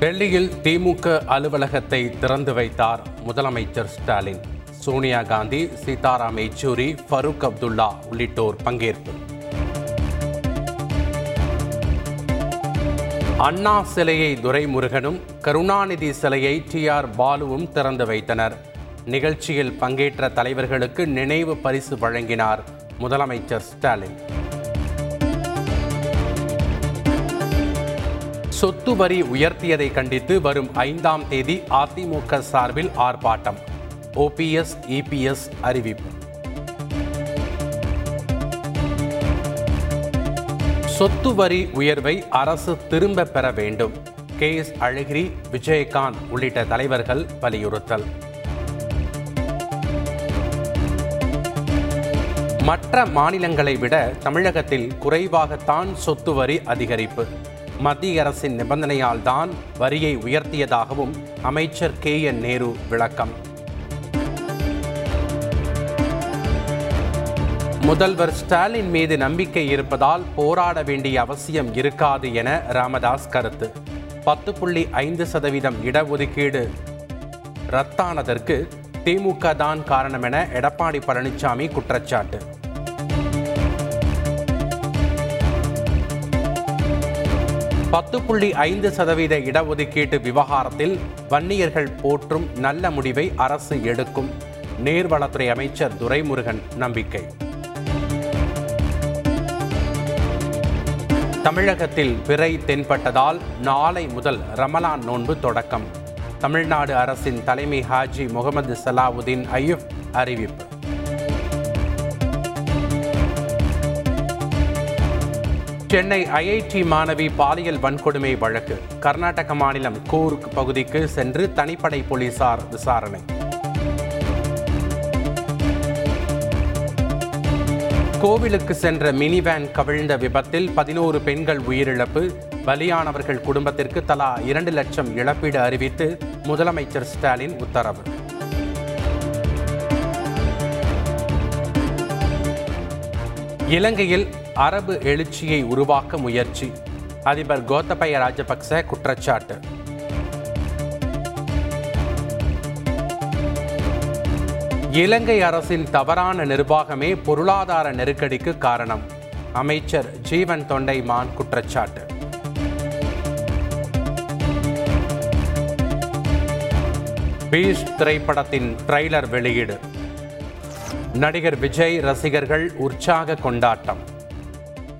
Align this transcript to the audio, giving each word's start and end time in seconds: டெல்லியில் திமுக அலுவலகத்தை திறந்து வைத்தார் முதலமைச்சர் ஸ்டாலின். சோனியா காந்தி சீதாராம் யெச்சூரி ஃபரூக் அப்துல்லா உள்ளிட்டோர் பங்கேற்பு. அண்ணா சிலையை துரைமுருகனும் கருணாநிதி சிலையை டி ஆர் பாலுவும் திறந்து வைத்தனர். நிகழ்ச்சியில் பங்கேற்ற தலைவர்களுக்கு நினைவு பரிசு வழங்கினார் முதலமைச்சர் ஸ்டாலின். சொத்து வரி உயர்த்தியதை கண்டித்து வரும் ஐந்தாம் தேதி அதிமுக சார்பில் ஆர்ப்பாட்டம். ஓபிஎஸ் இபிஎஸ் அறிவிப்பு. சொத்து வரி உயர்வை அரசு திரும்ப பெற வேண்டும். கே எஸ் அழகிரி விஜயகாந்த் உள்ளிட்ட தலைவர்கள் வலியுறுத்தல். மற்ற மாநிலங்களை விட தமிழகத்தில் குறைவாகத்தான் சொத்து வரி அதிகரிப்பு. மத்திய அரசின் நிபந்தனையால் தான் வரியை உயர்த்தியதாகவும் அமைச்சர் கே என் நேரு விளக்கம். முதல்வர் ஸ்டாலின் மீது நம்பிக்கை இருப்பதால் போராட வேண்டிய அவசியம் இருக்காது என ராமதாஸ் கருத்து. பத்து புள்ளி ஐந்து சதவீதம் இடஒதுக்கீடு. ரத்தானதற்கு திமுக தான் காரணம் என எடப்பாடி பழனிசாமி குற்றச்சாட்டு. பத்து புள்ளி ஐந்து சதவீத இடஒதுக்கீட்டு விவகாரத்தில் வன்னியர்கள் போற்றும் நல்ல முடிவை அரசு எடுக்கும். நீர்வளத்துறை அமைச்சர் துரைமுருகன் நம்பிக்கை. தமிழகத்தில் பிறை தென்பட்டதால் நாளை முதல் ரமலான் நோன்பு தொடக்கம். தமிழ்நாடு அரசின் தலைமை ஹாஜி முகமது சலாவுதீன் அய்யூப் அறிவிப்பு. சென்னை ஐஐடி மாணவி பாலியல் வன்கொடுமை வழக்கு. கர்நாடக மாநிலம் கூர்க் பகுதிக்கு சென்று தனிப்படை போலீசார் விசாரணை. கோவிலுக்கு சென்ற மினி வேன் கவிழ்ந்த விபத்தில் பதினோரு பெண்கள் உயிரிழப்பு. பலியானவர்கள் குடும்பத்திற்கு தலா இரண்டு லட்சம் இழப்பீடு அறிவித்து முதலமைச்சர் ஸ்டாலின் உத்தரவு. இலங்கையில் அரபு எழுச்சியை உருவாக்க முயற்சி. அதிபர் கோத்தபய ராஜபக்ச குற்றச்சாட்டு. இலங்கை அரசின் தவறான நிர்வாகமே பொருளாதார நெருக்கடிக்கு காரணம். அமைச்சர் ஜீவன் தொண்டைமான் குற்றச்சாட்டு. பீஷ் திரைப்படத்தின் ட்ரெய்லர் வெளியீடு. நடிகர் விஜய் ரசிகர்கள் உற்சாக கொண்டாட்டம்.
டெல்லியில் 0.00 0.48
திமுக 0.64 1.24
அலுவலகத்தை 1.34 2.00
திறந்து 2.18 2.52
வைத்தார் 2.54 3.02
முதலமைச்சர் 3.26 3.88
ஸ்டாலின். 3.94 4.40
சோனியா 4.82 5.22
காந்தி 5.22 5.60
சீதாராம் 5.84 6.38
யெச்சூரி 6.42 6.88
ஃபரூக் 7.08 7.46
அப்துல்லா 7.48 7.86
உள்ளிட்டோர் 8.10 8.56
பங்கேற்பு. 8.64 9.12
அண்ணா 13.38 13.82
சிலையை 13.82 14.38
துரைமுருகனும் 14.44 15.18
கருணாநிதி 15.40 16.12
சிலையை 16.12 16.62
டி 16.72 16.88
ஆர் 16.88 17.10
பாலுவும் 17.10 17.72
திறந்து 17.72 18.06
வைத்தனர். 18.06 18.56
நிகழ்ச்சியில் 19.04 19.72
பங்கேற்ற 19.72 20.28
தலைவர்களுக்கு 20.28 21.06
நினைவு 21.06 21.56
பரிசு 21.56 21.96
வழங்கினார் 21.98 22.62
முதலமைச்சர் 23.00 23.66
ஸ்டாலின். 23.72 24.18
சொத்து 28.56 28.96
வரி 28.96 29.22
உயர்த்தியதை 29.22 29.92
கண்டித்து 29.92 30.40
வரும் 30.40 30.74
ஐந்தாம் 30.74 31.28
தேதி 31.28 31.62
அதிமுக 31.70 32.38
சார்பில் 32.38 32.90
ஆர்ப்பாட்டம். 32.96 33.56
ஓபிஎஸ் 34.14 34.76
இபிஎஸ் 34.88 35.50
அறிவிப்பு. 35.60 36.10
சொத்து 40.84 41.34
வரி 41.34 41.68
உயர்வை 41.72 42.24
அரசு 42.30 42.76
திரும்ப 42.88 43.24
பெற 43.24 43.50
வேண்டும். 43.50 43.92
கே 44.38 44.54
எஸ் 44.54 44.72
அழகிரி 44.80 45.30
விஜயகாந்த் 45.52 46.30
உள்ளிட்ட 46.30 46.64
தலைவர்கள் 46.64 47.26
வலியுறுத்தல். 47.40 48.04
மற்ற 52.62 53.06
மாநிலங்களை 53.06 53.76
விட 53.76 54.14
தமிழகத்தில் 54.22 54.92
குறைவாகத்தான் 55.04 55.94
சொத்து 55.94 56.34
வரி 56.34 56.56
அதிகரிப்பு. 56.56 57.26
மத்திய 57.80 58.20
அரசின் 58.20 58.56
நிபந்தனையால் 58.60 59.22
தான் 59.22 59.50
வரியை 59.78 60.16
உயர்த்தியதாகவும் 60.16 61.12
அமைச்சர் 61.42 61.98
கே 61.98 62.20
என் 62.20 62.40
நேரு 62.40 62.76
விளக்கம். 62.88 63.32
முதல்வர் 67.80 68.32
ஸ்டாலின் 68.32 68.90
மீது 68.90 69.16
நம்பிக்கை 69.16 69.68
இருப்பதால் 69.68 70.22
போராட 70.34 70.82
வேண்டிய 70.82 71.20
அவசியம் 71.20 71.74
இருக்காது 71.74 72.34
என 72.34 72.62
ராமதாஸ் 72.68 73.28
கருத்து. 73.28 73.72
பத்து 74.24 74.52
புள்ளி 74.52 74.88
ஐந்து 74.90 75.26
சதவீதம் 75.26 75.76
இடஒதுக்கீடு. 75.84 76.70
ரத்தானதற்கு 77.70 78.68
திமுக 79.04 79.56
தான் 79.56 79.84
காரணம் 79.84 80.22
என 80.22 80.46
எடப்பாடி 80.54 81.00
பழனிசாமி 81.06 81.72
குற்றச்சாட்டு. 81.72 82.40
பத்து 87.90 88.22
புள்ளி 88.22 88.52
ஐந்து 88.52 88.90
சதவீத 88.90 89.38
இடஒதுக்கீட்டு 89.38 90.20
விவகாரத்தில் 90.20 91.00
வன்னியர்கள் 91.28 92.00
போற்றும் 92.02 92.58
நல்ல 92.58 92.90
முடிவை 92.90 93.32
அரசு 93.36 93.84
எடுக்கும். 93.84 94.30
நீர்வளத்துறை 94.84 95.50
அமைச்சர் 95.50 95.94
துரைமுருகன் 95.94 96.60
நம்பிக்கை. 96.76 97.22
தமிழகத்தில் 101.42 102.16
பிறை 102.26 102.60
தென்பட்டதால் 102.66 103.40
நாளை 103.62 104.06
முதல் 104.06 104.38
ரமலான் 104.54 105.04
நோன்பு 105.04 105.40
தொடக்கம். 105.40 105.84
தமிழ்நாடு 106.38 106.96
அரசின் 106.96 107.44
தலைமை 107.44 107.84
ஹாஜி 107.90 108.30
முகமது 108.30 108.76
சலாவுதீன் 108.84 109.46
அய்யூப் 109.54 109.86
அறிவிப்பு. 110.12 110.65
சென்னை 115.86 116.24
ஐஐடி 116.24 116.80
மாணவி 116.92 117.30
பாலியல் 117.36 117.76
வன்கொடுமை 117.76 118.38
வழக்கு. 118.38 118.80
கர்நாடக 119.00 119.54
மாநிலம் 119.54 120.06
கூர்க் 120.06 120.54
பகுதிக்கு 120.54 121.08
சென்று 121.08 121.52
தனிப்படை 121.54 122.04
போலீசார் 122.08 122.68
விசாரணை. 122.68 123.20
கோவிலுக்கு 128.20 128.74
சென்ற 128.74 129.12
மினி 129.12 129.40
வேன் 129.40 129.70
கவிழ்ந்த 129.70 130.16
விபத்தில் 130.16 130.70
பதினோரு 130.70 131.20
பெண்கள் 131.20 131.60
உயிரிழப்பு. 131.60 132.22
பலியானவர்கள் 132.66 133.40
குடும்பத்திற்கு 133.40 134.04
தலா 134.04 134.38
இரண்டு 134.44 134.70
லட்சம் 134.70 135.16
இழப்பீடு 135.16 135.60
அறிவித்து 135.60 136.18
முதலமைச்சர் 136.42 137.08
ஸ்டாலின் 137.12 137.58
உத்தரவு. 137.58 138.02
இலங்கையில் 143.68 144.26
அரபு 144.56 145.02
எழுச்சியை 145.02 145.62
உருவாக்க 145.62 146.18
முயற்சி. 146.18 146.72
அதிபர் 147.22 147.64
கோத்தபய 147.64 148.18
ராஜபக்ச 148.18 148.84
குற்றச்சாட்டு. 148.84 149.58
இலங்கை 154.90 155.42
அரசின் 155.42 155.90
தவறான 155.90 156.44
நிர்வாகமே 156.44 157.22
பொருளாதார 157.22 157.92
நெருக்கடிக்கு 157.92 158.58
காரணம். 158.58 159.02
அமைச்சர் 159.52 160.20
ஜீவன் 160.20 160.66
தொண்டைமான் 160.68 161.34
குற்றச்சாட்டு. 161.34 162.06
பீஷ் 167.50 167.94
திரைப்படத்தின் 167.94 168.76
ட்ரெய்லர் 168.86 169.28
வெளியீடு. 169.28 169.78
நடிகர் 171.14 171.58
விஜய் 171.58 171.98
ரசிகர்கள் 171.98 172.72
உற்சாக 172.76 173.34
கொண்டாட்டம். 173.34 174.14